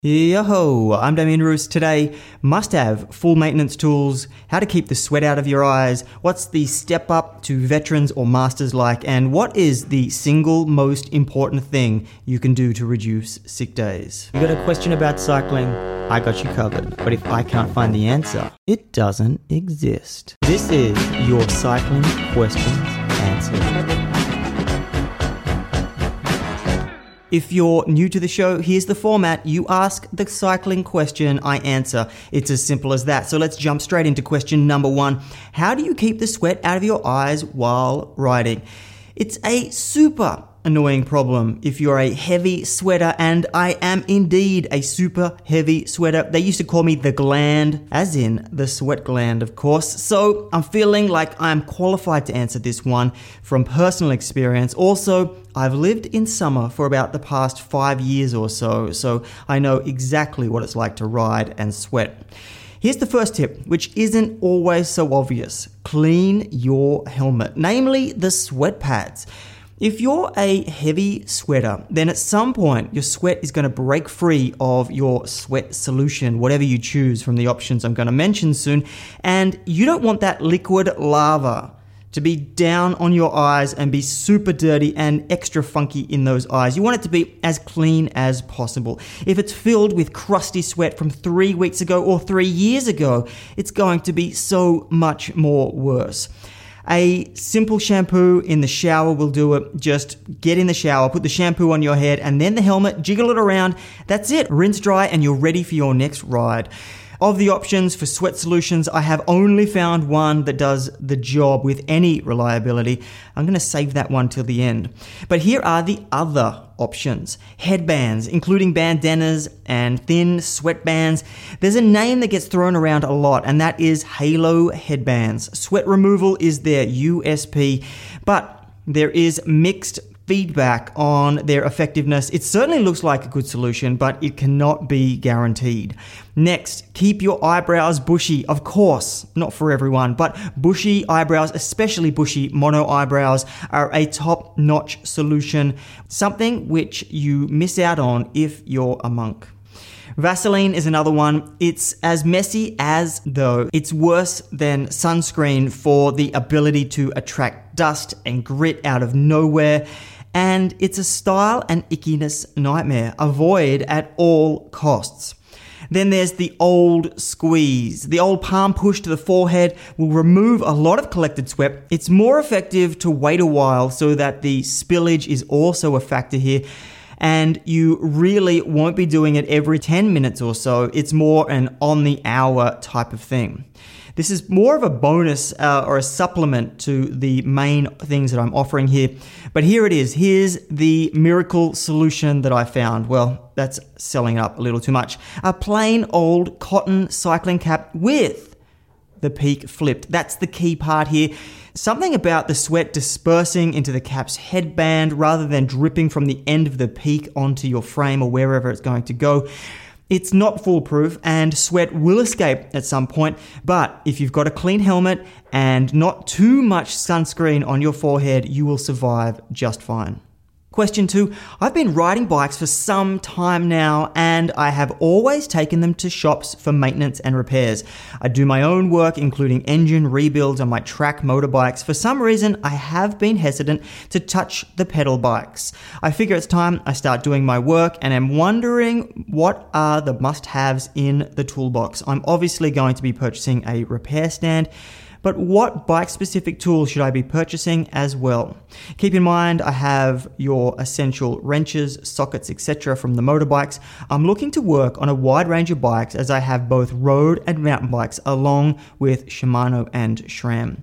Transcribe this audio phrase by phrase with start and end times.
[0.00, 1.66] Yo, I'm Damien Roos.
[1.66, 6.02] Today, must have full maintenance tools, how to keep the sweat out of your eyes,
[6.20, 11.12] what's the step up to veterans or masters like, and what is the single most
[11.12, 14.30] important thing you can do to reduce sick days.
[14.34, 15.66] You got a question about cycling?
[15.66, 16.96] I got you covered.
[16.98, 20.36] But if I can't find the answer, it doesn't exist.
[20.42, 20.96] This is
[21.28, 22.04] your cycling
[22.34, 22.78] questions
[23.18, 24.07] answered.
[27.30, 29.44] If you're new to the show, here's the format.
[29.44, 32.08] You ask the cycling question, I answer.
[32.32, 33.26] It's as simple as that.
[33.26, 35.20] So let's jump straight into question number one
[35.52, 38.62] How do you keep the sweat out of your eyes while riding?
[39.14, 44.82] It's a super annoying problem if you're a heavy sweater, and I am indeed a
[44.82, 46.28] super heavy sweater.
[46.30, 49.88] They used to call me the gland, as in the sweat gland, of course.
[49.88, 54.74] So I'm feeling like I'm qualified to answer this one from personal experience.
[54.74, 59.58] Also, I've lived in summer for about the past five years or so, so I
[59.58, 62.22] know exactly what it's like to ride and sweat.
[62.78, 68.78] Here's the first tip, which isn't always so obvious clean your helmet, namely the sweat
[68.80, 69.26] pads.
[69.80, 74.08] If you're a heavy sweater, then at some point your sweat is going to break
[74.08, 78.54] free of your sweat solution, whatever you choose from the options I'm going to mention
[78.54, 78.84] soon,
[79.20, 81.76] and you don't want that liquid lava
[82.10, 86.48] to be down on your eyes and be super dirty and extra funky in those
[86.48, 86.76] eyes.
[86.76, 88.98] You want it to be as clean as possible.
[89.26, 93.70] If it's filled with crusty sweat from three weeks ago or three years ago, it's
[93.70, 96.28] going to be so much more worse.
[96.90, 99.76] A simple shampoo in the shower will do it.
[99.76, 103.02] Just get in the shower, put the shampoo on your head, and then the helmet,
[103.02, 103.74] jiggle it around.
[104.06, 104.50] That's it.
[104.50, 106.70] Rinse dry, and you're ready for your next ride.
[107.20, 111.64] Of the options for sweat solutions, I have only found one that does the job
[111.64, 113.02] with any reliability.
[113.34, 114.90] I'm going to save that one till the end.
[115.28, 121.24] But here are the other options headbands, including bandanas and thin sweatbands.
[121.58, 125.58] There's a name that gets thrown around a lot, and that is Halo headbands.
[125.58, 127.84] Sweat removal is their USP,
[128.24, 129.98] but there is mixed
[130.28, 132.28] feedback on their effectiveness.
[132.28, 135.96] It certainly looks like a good solution, but it cannot be guaranteed.
[136.36, 138.44] Next, keep your eyebrows bushy.
[138.44, 144.58] Of course, not for everyone, but bushy eyebrows, especially bushy mono eyebrows, are a top
[144.58, 145.76] notch solution,
[146.08, 149.48] something which you miss out on if you're a monk.
[150.18, 151.56] Vaseline is another one.
[151.60, 158.14] It's as messy as though it's worse than sunscreen for the ability to attract dust
[158.26, 159.86] and grit out of nowhere
[160.34, 163.14] and it's a style and ickiness nightmare.
[163.18, 165.34] Avoid at all costs.
[165.90, 168.08] Then there's the old squeeze.
[168.08, 171.84] The old palm push to the forehead will remove a lot of collected sweat.
[171.90, 176.36] It's more effective to wait a while so that the spillage is also a factor
[176.36, 176.62] here.
[177.18, 180.84] And you really won't be doing it every 10 minutes or so.
[180.94, 183.64] It's more an on the hour type of thing.
[184.18, 188.40] This is more of a bonus uh, or a supplement to the main things that
[188.40, 189.10] I'm offering here.
[189.52, 190.14] But here it is.
[190.14, 193.06] Here's the miracle solution that I found.
[193.06, 195.18] Well, that's selling up a little too much.
[195.44, 198.56] A plain old cotton cycling cap with
[199.20, 200.10] the peak flipped.
[200.10, 201.30] That's the key part here.
[201.74, 206.66] Something about the sweat dispersing into the cap's headband rather than dripping from the end
[206.66, 209.48] of the peak onto your frame or wherever it's going to go.
[210.10, 214.50] It's not foolproof and sweat will escape at some point, but if you've got a
[214.50, 220.20] clean helmet and not too much sunscreen on your forehead, you will survive just fine.
[220.78, 225.80] Question two I've been riding bikes for some time now and I have always taken
[225.80, 227.82] them to shops for maintenance and repairs.
[228.22, 231.82] I do my own work, including engine rebuilds on my track motorbikes.
[231.82, 235.72] For some reason, I have been hesitant to touch the pedal bikes.
[236.00, 240.12] I figure it's time I start doing my work and am wondering what are the
[240.20, 242.04] must haves in the toolbox.
[242.06, 244.68] I'm obviously going to be purchasing a repair stand
[245.22, 248.56] but what bike specific tools should I be purchasing as well?
[248.96, 252.96] Keep in mind, I have your essential wrenches, sockets, etc.
[252.96, 253.80] from the motorbikes.
[254.10, 257.42] I'm looking to work on a wide range of bikes as I have both road
[257.46, 260.82] and mountain bikes along with Shimano and SRAM.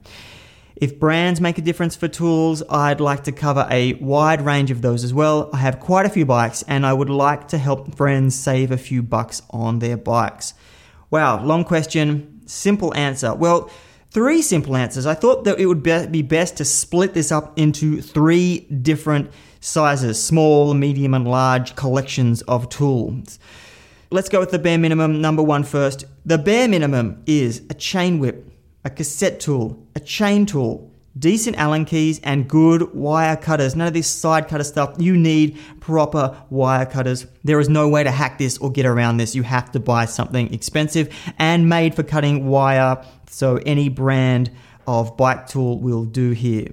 [0.76, 4.82] If brands make a difference for tools, I'd like to cover a wide range of
[4.82, 5.50] those as well.
[5.54, 8.78] I have quite a few bikes and I would like to help friends save a
[8.78, 10.54] few bucks on their bikes.
[11.10, 13.34] Wow, long question, simple answer.
[13.34, 13.70] Well,
[14.16, 15.06] three simple answers.
[15.06, 19.30] I thought that it would be best to split this up into three different
[19.60, 23.40] sizes small, medium, and large collections of tools.
[24.12, 26.06] Let's go with the bare minimum, number one first.
[26.26, 28.50] The bare minimum is a chain whip,
[28.86, 30.90] a cassette tool, a chain tool,
[31.20, 33.76] decent Allen keys, and good wire cutters.
[33.76, 34.96] None of this side cutter stuff.
[34.98, 37.28] You need proper wire cutters.
[37.44, 39.36] There is no way to hack this or get around this.
[39.36, 43.04] You have to buy something expensive and made for cutting wire.
[43.36, 44.50] So any brand
[44.88, 46.72] of bike tool will do here.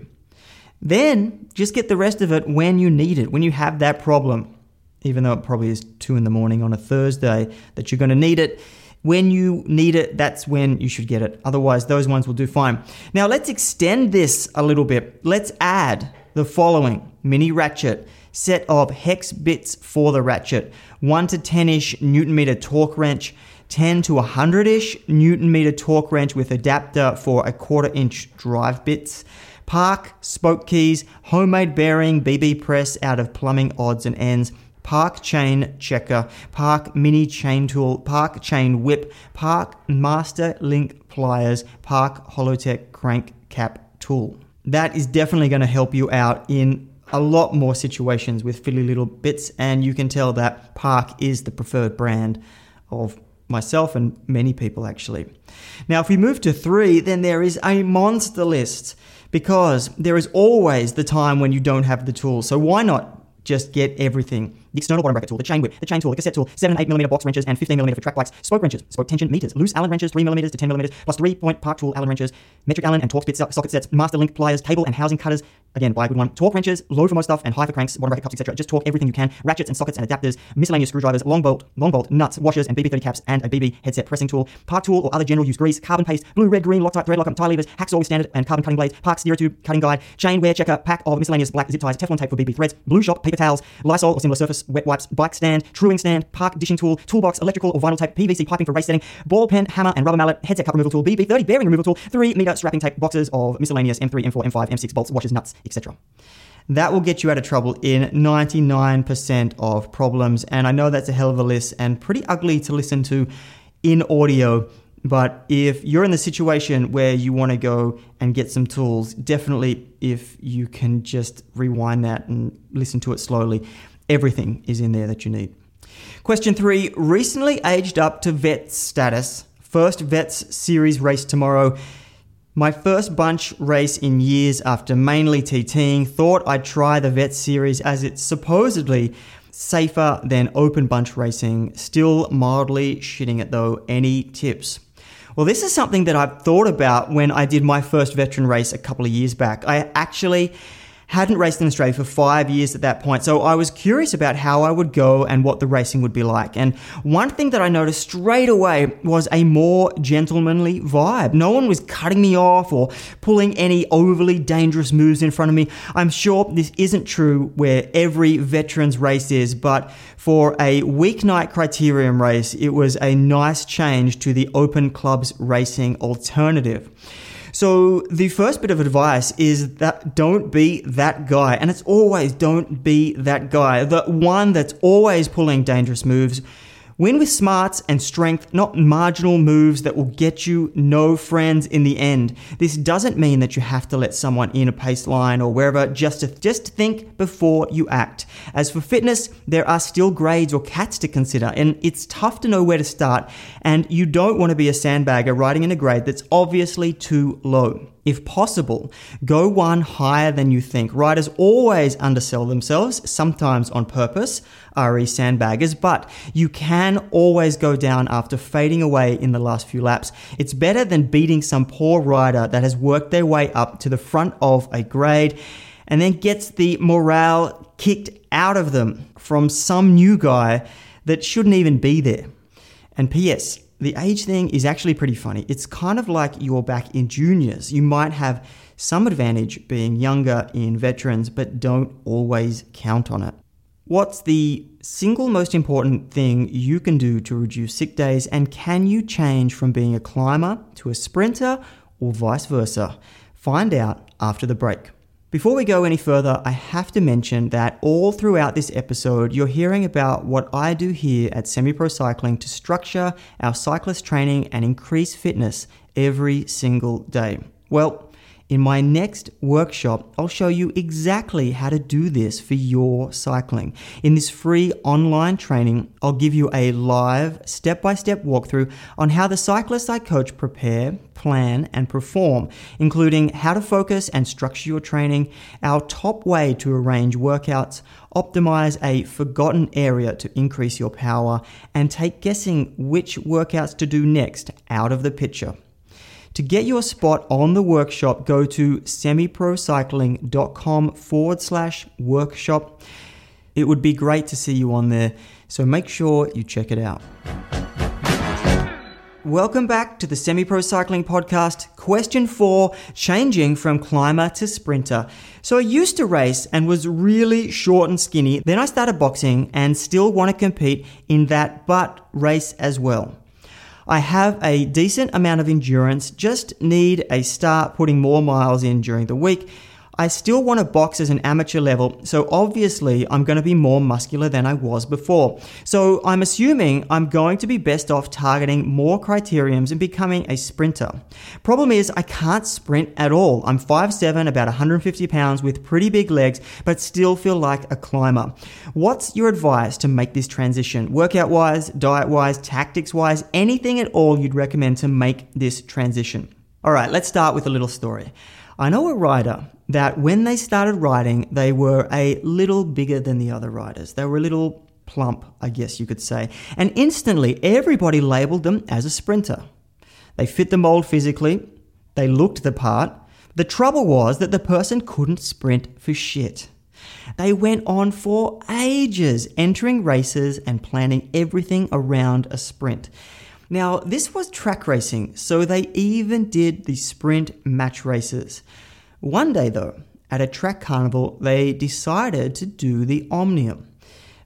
[0.80, 3.98] Then just get the rest of it when you need it, when you have that
[3.98, 4.56] problem.
[5.02, 8.10] Even though it probably is two in the morning on a Thursday that you're going
[8.10, 8.60] to need it
[9.02, 11.40] when you need it, that's when you should get it.
[11.44, 12.80] Otherwise, those ones will do fine.
[13.12, 15.24] Now, let's extend this a little bit.
[15.24, 21.38] Let's add the following mini ratchet, set of hex bits for the ratchet, 1 to
[21.38, 23.34] 10 ish Newton meter torque wrench,
[23.68, 28.84] 10 to 100 ish Newton meter torque wrench with adapter for a quarter inch drive
[28.84, 29.24] bits.
[29.66, 34.52] Park spoke keys, homemade bearing, BB press out of plumbing odds and ends,
[34.82, 42.26] Park Chain Checker, Park Mini Chain Tool, Park Chain Whip, Park Master Link Pliers, Park
[42.32, 44.36] Hollowtech Crank Cap Tool.
[44.64, 48.86] That is definitely going to help you out in a lot more situations with fiddly
[48.86, 52.42] little bits, and you can tell that Park is the preferred brand
[52.90, 53.18] of
[53.48, 55.26] myself and many people actually.
[55.88, 58.96] Now, if we move to three, then there is a monster list
[59.30, 62.48] because there is always the time when you don't have the tools.
[62.48, 64.61] So why not just get everything.
[64.72, 66.76] The external bottom bracket tool, the chain whip, the chain tool, the cassette tool, 7
[66.76, 69.72] and 8mm box wrenches, and 15mm for track bikes, spoke wrenches, spoke tension meters, loose
[69.74, 72.32] Allen wrenches, 3mm to 10mm, plus 3 point park tool Allen wrenches,
[72.66, 75.42] metric Allen and Torx bit socket sets, master link pliers, cable and housing cutters,
[75.74, 77.96] again, buy a good one, torque wrenches, low for most stuff, and high for cranks,
[77.96, 78.54] bottom bracket cups, etc.
[78.54, 81.90] Just torque everything you can, ratchets and sockets and adapters, miscellaneous screwdrivers, long bolt, long
[81.90, 85.14] bolt, nuts, washers, and BB30 caps, and a BB headset pressing tool, park tool or
[85.14, 87.98] other general use grease, carbon paste, blue, red, green, Loctite, thread lock, tie levers, hacksaw
[87.98, 91.02] with standard and carbon cutting blades, park steerer tube, cutting guide, chain wear checker, pack
[91.06, 94.14] of miscellaneous black zip ties, Teflon tape for BB threads, blue shop, paper towels, Lysol
[94.14, 97.80] or similar surface, wet wipes, bike stand, truing stand, park dishing tool, toolbox, electrical or
[97.80, 100.74] vinyl tape, PVC piping for race setting, ball pen, hammer and rubber mallet, headset cup
[100.74, 104.44] removal tool, BB30 bearing removal tool, 3 meter strapping tape, boxes of miscellaneous M3, M4,
[104.44, 105.96] M5, M6 bolts, washers, nuts, etc.
[106.68, 110.44] That will get you out of trouble in 99% of problems.
[110.44, 113.26] And I know that's a hell of a list and pretty ugly to listen to
[113.82, 114.68] in audio.
[115.04, 119.14] But if you're in the situation where you want to go and get some tools,
[119.14, 123.66] definitely if you can just rewind that and listen to it slowly,
[124.08, 125.54] everything is in there that you need.
[126.22, 129.44] Question three recently aged up to vet status.
[129.60, 131.76] First vets series race tomorrow.
[132.54, 137.80] My first bunch race in years after mainly TTing, thought I'd try the vet series
[137.80, 139.14] as it's supposedly
[139.50, 141.74] safer than open bunch racing.
[141.74, 143.84] Still mildly shitting it though.
[143.88, 144.80] Any tips?
[145.34, 148.74] Well, this is something that I've thought about when I did my first veteran race
[148.74, 149.66] a couple of years back.
[149.66, 150.52] I actually
[151.12, 154.34] hadn't raced in Australia for five years at that point, so I was curious about
[154.34, 156.56] how I would go and what the racing would be like.
[156.56, 161.34] And one thing that I noticed straight away was a more gentlemanly vibe.
[161.34, 162.88] No one was cutting me off or
[163.20, 165.68] pulling any overly dangerous moves in front of me.
[165.94, 172.22] I'm sure this isn't true where every veterans race is, but for a weeknight criterium
[172.22, 176.90] race, it was a nice change to the open clubs racing alternative.
[177.52, 181.54] So the first bit of advice is that don't be that guy.
[181.56, 183.84] And it's always don't be that guy.
[183.84, 186.40] The one that's always pulling dangerous moves
[187.02, 191.82] Win with smarts and strength, not marginal moves that will get you no friends in
[191.82, 192.36] the end.
[192.58, 195.88] This doesn't mean that you have to let someone in a pace line or wherever,
[195.88, 198.26] just to, just think before you act.
[198.54, 202.46] As for fitness, there are still grades or cats to consider, and it's tough to
[202.46, 203.28] know where to start,
[203.62, 207.40] and you don't want to be a sandbagger riding in a grade that's obviously too
[207.42, 207.91] low.
[208.04, 208.92] If possible,
[209.24, 210.92] go one higher than you think.
[210.92, 214.42] Riders always undersell themselves, sometimes on purpose,
[214.76, 219.82] RE sandbaggers, but you can always go down after fading away in the last few
[219.82, 220.10] laps.
[220.36, 223.98] It's better than beating some poor rider that has worked their way up to the
[223.98, 225.38] front of a grade
[225.86, 230.68] and then gets the morale kicked out of them from some new guy
[231.04, 232.26] that shouldn't even be there.
[232.96, 235.44] And P.S the age thing is actually pretty funny.
[235.48, 237.72] It's kind of like you're back in juniors.
[237.72, 238.46] You might have
[238.76, 243.34] some advantage being younger in veterans, but don't always count on it.
[243.84, 248.86] What's the single most important thing you can do to reduce sick days, and can
[248.86, 251.58] you change from being a climber to a sprinter
[251.98, 252.98] or vice versa?
[253.34, 254.90] Find out after the break.
[255.32, 259.46] Before we go any further, I have to mention that all throughout this episode, you're
[259.46, 264.48] hearing about what I do here at Semi Pro Cycling to structure our cyclist training
[264.48, 267.38] and increase fitness every single day.
[267.70, 268.11] Well,
[268.52, 273.72] In my next workshop, I'll show you exactly how to do this for your cycling.
[274.02, 279.08] In this free online training, I'll give you a live step by step walkthrough on
[279.08, 284.68] how the cyclists I coach prepare, plan, and perform, including how to focus and structure
[284.68, 285.32] your training,
[285.62, 287.80] our top way to arrange workouts,
[288.14, 291.40] optimize a forgotten area to increase your power,
[291.72, 295.54] and take guessing which workouts to do next out of the picture.
[296.34, 302.80] To get your spot on the workshop, go to semiprocycling.com forward slash workshop.
[303.54, 305.12] It would be great to see you on there,
[305.48, 307.02] so make sure you check it out.
[309.26, 311.76] Welcome back to the Semi Pro Cycling Podcast.
[311.76, 315.06] Question four changing from climber to sprinter.
[315.42, 318.40] So, I used to race and was really short and skinny.
[318.46, 323.18] Then I started boxing and still want to compete in that, but race as well.
[323.92, 328.80] I have a decent amount of endurance, just need a start putting more miles in
[328.80, 329.50] during the week.
[330.02, 333.54] I still want to box as an amateur level, so obviously I'm going to be
[333.54, 335.38] more muscular than I was before.
[335.62, 340.36] So I'm assuming I'm going to be best off targeting more criteriums and becoming a
[340.36, 340.90] sprinter.
[341.44, 343.44] Problem is, I can't sprint at all.
[343.46, 348.34] I'm 5'7, about 150 pounds with pretty big legs, but still feel like a climber.
[348.74, 350.90] What's your advice to make this transition?
[350.90, 356.34] Workout wise, diet wise, tactics wise, anything at all you'd recommend to make this transition?
[356.64, 358.12] All right, let's start with a little story.
[358.58, 363.18] I know a rider that when they started riding, they were a little bigger than
[363.18, 363.94] the other riders.
[363.94, 366.28] They were a little plump, I guess you could say.
[366.56, 369.44] And instantly, everybody labeled them as a sprinter.
[370.16, 371.48] They fit the mold physically,
[371.94, 372.92] they looked the part.
[373.34, 376.48] The trouble was that the person couldn't sprint for shit.
[377.16, 382.90] They went on for ages, entering races and planning everything around a sprint.
[383.48, 388.42] Now, this was track racing, so they even did the sprint match races.
[389.02, 389.82] One day, though,
[390.12, 393.66] at a track carnival, they decided to do the Omnium.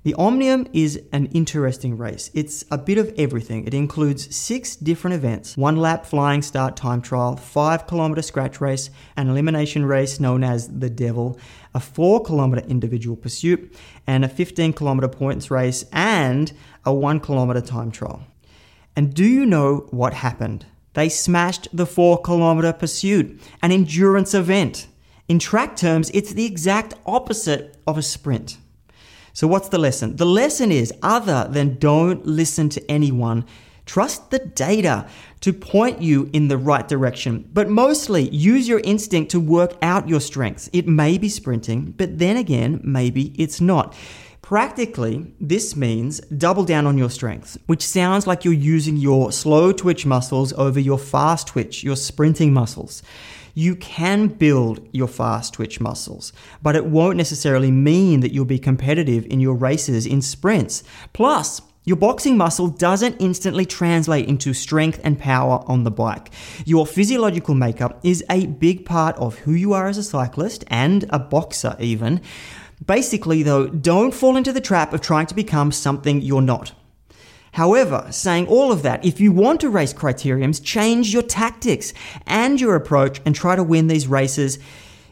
[0.02, 2.30] The Omnium is an interesting race.
[2.34, 3.66] It's a bit of everything.
[3.66, 8.90] It includes six different events one lap flying start time trial, five kilometer scratch race,
[9.16, 11.38] an elimination race known as the Devil,
[11.72, 13.74] a four kilometer individual pursuit,
[14.06, 16.52] and a 15 kilometer points race, and
[16.84, 18.24] a one kilometer time trial.
[18.94, 20.66] And do you know what happened?
[20.96, 24.86] They smashed the 4 kilometer pursuit, an endurance event.
[25.28, 28.56] In track terms, it's the exact opposite of a sprint.
[29.34, 30.16] So, what's the lesson?
[30.16, 33.44] The lesson is other than don't listen to anyone,
[33.84, 35.06] trust the data
[35.42, 37.46] to point you in the right direction.
[37.52, 40.70] But mostly, use your instinct to work out your strengths.
[40.72, 43.94] It may be sprinting, but then again, maybe it's not.
[44.46, 49.72] Practically, this means double down on your strengths, which sounds like you're using your slow
[49.72, 53.02] twitch muscles over your fast twitch, your sprinting muscles.
[53.54, 58.60] You can build your fast twitch muscles, but it won't necessarily mean that you'll be
[58.60, 60.84] competitive in your races in sprints.
[61.12, 66.30] Plus, your boxing muscle doesn't instantly translate into strength and power on the bike.
[66.64, 71.04] Your physiological makeup is a big part of who you are as a cyclist and
[71.10, 72.20] a boxer, even.
[72.84, 76.72] Basically, though, don't fall into the trap of trying to become something you're not.
[77.52, 81.94] However, saying all of that, if you want to race criteriums, change your tactics
[82.26, 84.58] and your approach and try to win these races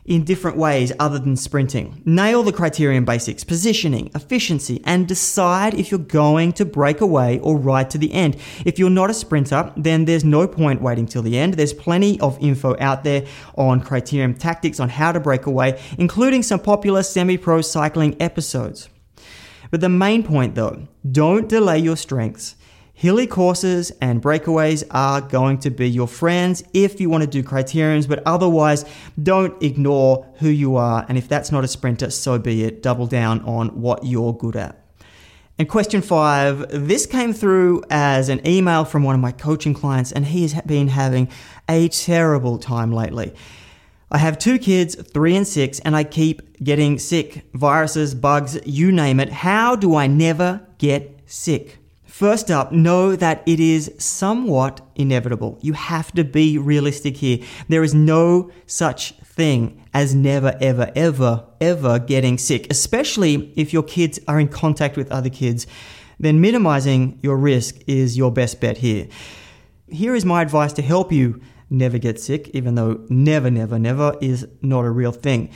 [0.05, 2.03] in different ways other than sprinting.
[2.05, 7.57] Nail the criterium basics, positioning, efficiency, and decide if you're going to break away or
[7.57, 8.37] ride to the end.
[8.65, 11.55] If you're not a sprinter, then there's no point waiting till the end.
[11.55, 16.43] There's plenty of info out there on criterium tactics on how to break away, including
[16.43, 18.89] some popular semi pro cycling episodes.
[19.71, 22.57] But the main point though, don't delay your strengths
[22.97, 27.43] Hilly courses and breakaways are going to be your friends if you want to do
[27.43, 28.85] criteriums, but otherwise,
[29.21, 31.05] don't ignore who you are.
[31.09, 32.83] And if that's not a sprinter, so be it.
[32.83, 34.81] Double down on what you're good at.
[35.59, 40.13] And question five this came through as an email from one of my coaching clients,
[40.13, 41.29] and he has been having
[41.69, 43.35] a terrible time lately.
[44.11, 47.45] I have two kids, three and six, and I keep getting sick.
[47.55, 49.31] Viruses, bugs, you name it.
[49.33, 51.79] How do I never get sick?
[52.15, 55.59] First up, know that it is somewhat inevitable.
[55.63, 57.39] You have to be realistic here.
[57.69, 63.83] There is no such thing as never, ever, ever, ever getting sick, especially if your
[63.83, 65.67] kids are in contact with other kids.
[66.21, 69.09] Then minimizing your risk is your best bet here.
[69.89, 74.17] Here is my advice to help you never get sick, even though never, never, never
[74.21, 75.51] is not a real thing.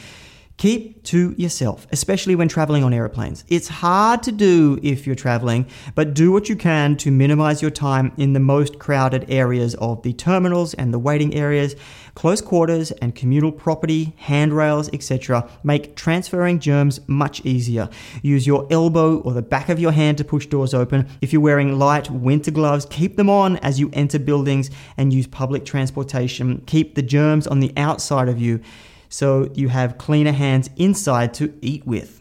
[0.58, 3.44] Keep to yourself, especially when traveling on airplanes.
[3.46, 7.70] It's hard to do if you're traveling, but do what you can to minimize your
[7.70, 11.76] time in the most crowded areas of the terminals and the waiting areas.
[12.16, 15.48] Close quarters and communal property, handrails, etc.
[15.62, 17.88] make transferring germs much easier.
[18.22, 21.08] Use your elbow or the back of your hand to push doors open.
[21.20, 25.28] If you're wearing light winter gloves, keep them on as you enter buildings and use
[25.28, 26.62] public transportation.
[26.66, 28.60] Keep the germs on the outside of you
[29.08, 32.20] so you have cleaner hands inside to eat with.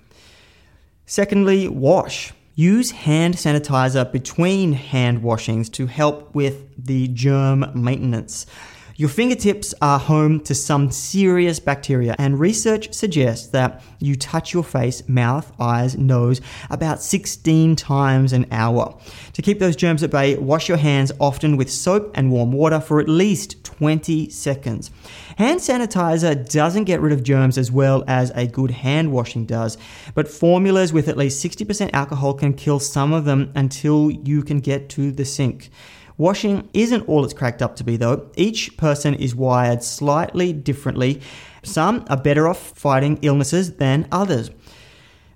[1.05, 2.33] Secondly, wash.
[2.55, 8.47] Use hand sanitizer between hand washings to help with the germ maintenance.
[8.99, 14.63] Your fingertips are home to some serious bacteria, and research suggests that you touch your
[14.63, 18.97] face, mouth, eyes, nose about 16 times an hour.
[19.33, 22.79] To keep those germs at bay, wash your hands often with soap and warm water
[22.79, 24.89] for at least 20 seconds.
[25.37, 29.77] Hand sanitizer doesn't get rid of germs as well as a good hand washing does,
[30.15, 34.59] but formulas with at least 60% alcohol can kill some of them until you can
[34.59, 35.69] get to the sink.
[36.17, 38.31] Washing isn't all it's cracked up to be, though.
[38.35, 41.21] Each person is wired slightly differently.
[41.63, 44.49] Some are better off fighting illnesses than others.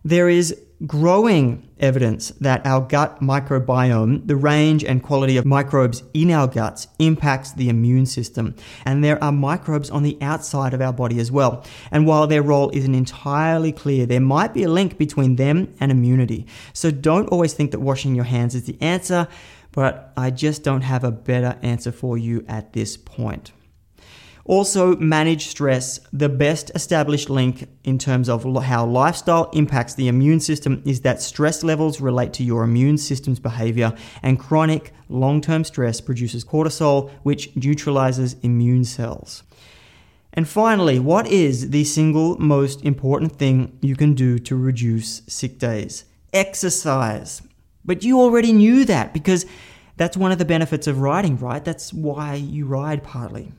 [0.04, 6.32] There is growing evidence that our gut microbiome, the range and quality of microbes in
[6.32, 8.56] our guts, impacts the immune system.
[8.84, 11.64] And there are microbes on the outside of our body as well.
[11.92, 15.92] And while their role isn't entirely clear, there might be a link between them and
[15.92, 16.48] immunity.
[16.74, 19.28] So don't always think that washing your hands is the answer
[19.72, 23.52] but I just don't have a better answer for you at this point.
[24.46, 26.00] Also, manage stress.
[26.12, 31.22] The best established link in terms of how lifestyle impacts the immune system is that
[31.22, 37.12] stress levels relate to your immune system's behavior, and chronic long term stress produces cortisol,
[37.22, 39.44] which neutralizes immune cells.
[40.34, 45.60] And finally, what is the single most important thing you can do to reduce sick
[45.60, 46.06] days?
[46.34, 47.42] Exercise.
[47.84, 49.46] But you already knew that because
[49.98, 51.64] that's one of the benefits of riding, right?
[51.64, 53.52] That's why you ride partly.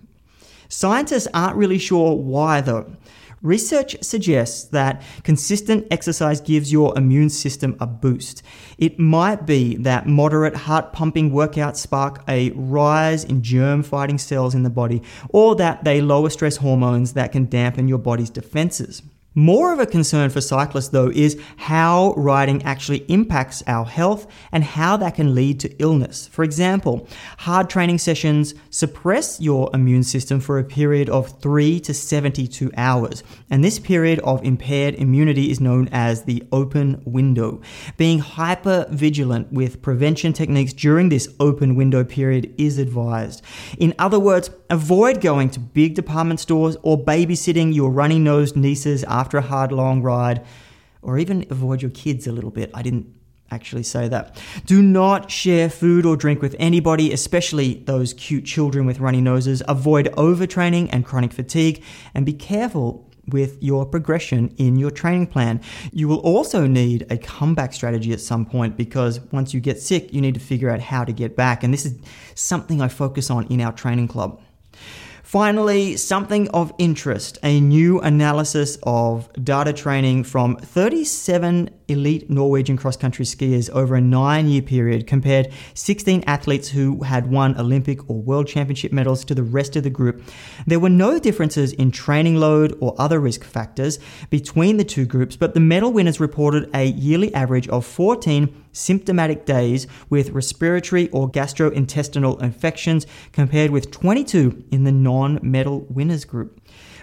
[0.69, 2.97] Scientists aren't really sure why though.
[3.43, 8.41] Research suggests that consistent exercise gives your immune system a boost.
[8.79, 14.55] It might be that moderate heart pumping workouts spark a rise in germ fighting cells
[14.55, 19.02] in the body, or that they lower stress hormones that can dampen your body's defenses.
[19.35, 24.62] More of a concern for cyclists, though, is how riding actually impacts our health and
[24.62, 26.27] how that can lead to illness.
[26.27, 27.09] For example,
[27.39, 33.23] hard training sessions suppress your immune system for a period of 3 to 72 hours,
[33.49, 37.62] and this period of impaired immunity is known as the open window.
[37.97, 43.42] Being hyper vigilant with prevention techniques during this open window period is advised.
[43.79, 49.05] In other words, avoid going to big department stores or babysitting your runny nosed nieces
[49.23, 50.45] after a hard long ride,
[51.01, 52.69] or even avoid your kids a little bit.
[52.75, 53.07] I didn't
[53.53, 54.43] actually say that.
[54.67, 59.63] Do not share food or drink with anybody, especially those cute children with runny noses.
[59.69, 65.61] Avoid overtraining and chronic fatigue, and be careful with your progression in your training plan.
[65.93, 70.13] You will also need a comeback strategy at some point because once you get sick,
[70.13, 71.63] you need to figure out how to get back.
[71.63, 71.95] And this is
[72.35, 74.41] something I focus on in our training club.
[75.33, 82.99] Finally, something of interest a new analysis of data training from 37 elite Norwegian cross
[82.99, 88.21] country skiers over a nine year period compared 16 athletes who had won Olympic or
[88.21, 90.23] World Championship medals to the rest of the group.
[90.66, 95.35] There were no differences in training load or other risk factors between the two groups,
[95.35, 101.31] but the medal winners reported a yearly average of 14 symptomatic days with respiratory or
[101.31, 106.61] gastrointestinal infections compared with 22 in the non medal winners group.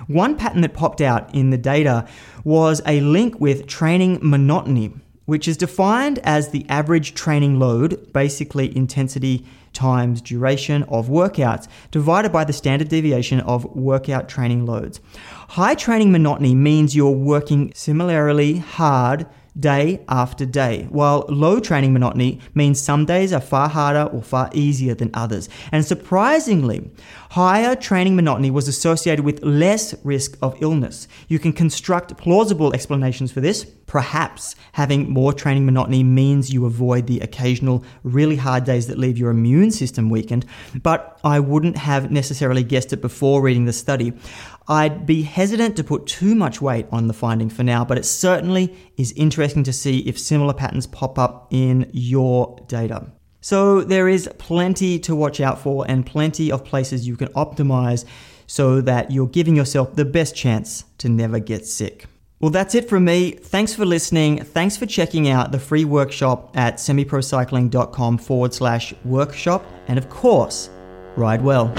[0.08, 2.08] One pattern that popped out in the data
[2.44, 4.94] was a link with training monotony,
[5.26, 12.32] which is defined as the average training load, basically intensity times duration of workouts, divided
[12.32, 15.00] by the standard deviation of workout training loads.
[15.50, 22.40] High training monotony means you're working similarly hard day after day, while low training monotony
[22.54, 25.50] means some days are far harder or far easier than others.
[25.72, 26.92] And surprisingly,
[27.32, 31.08] higher training monotony was associated with less risk of illness.
[31.28, 33.66] You can construct plausible explanations for this.
[33.86, 39.18] Perhaps having more training monotony means you avoid the occasional really hard days that leave
[39.18, 40.46] your immune system weakened,
[40.84, 44.14] but I wouldn't have necessarily guessed it before reading the study.
[44.70, 48.06] I'd be hesitant to put too much weight on the finding for now, but it
[48.06, 53.12] certainly is interesting to see if similar patterns pop up in your data.
[53.42, 58.06] So there is plenty to watch out for and plenty of places you can optimize
[58.46, 62.06] so that you're giving yourself the best chance to never get sick.
[62.40, 63.32] Well, that's it from me.
[63.32, 64.44] Thanks for listening.
[64.44, 69.66] Thanks for checking out the free workshop at semiprocycling.com forward slash workshop.
[69.88, 70.70] And of course,
[71.16, 71.74] ride well.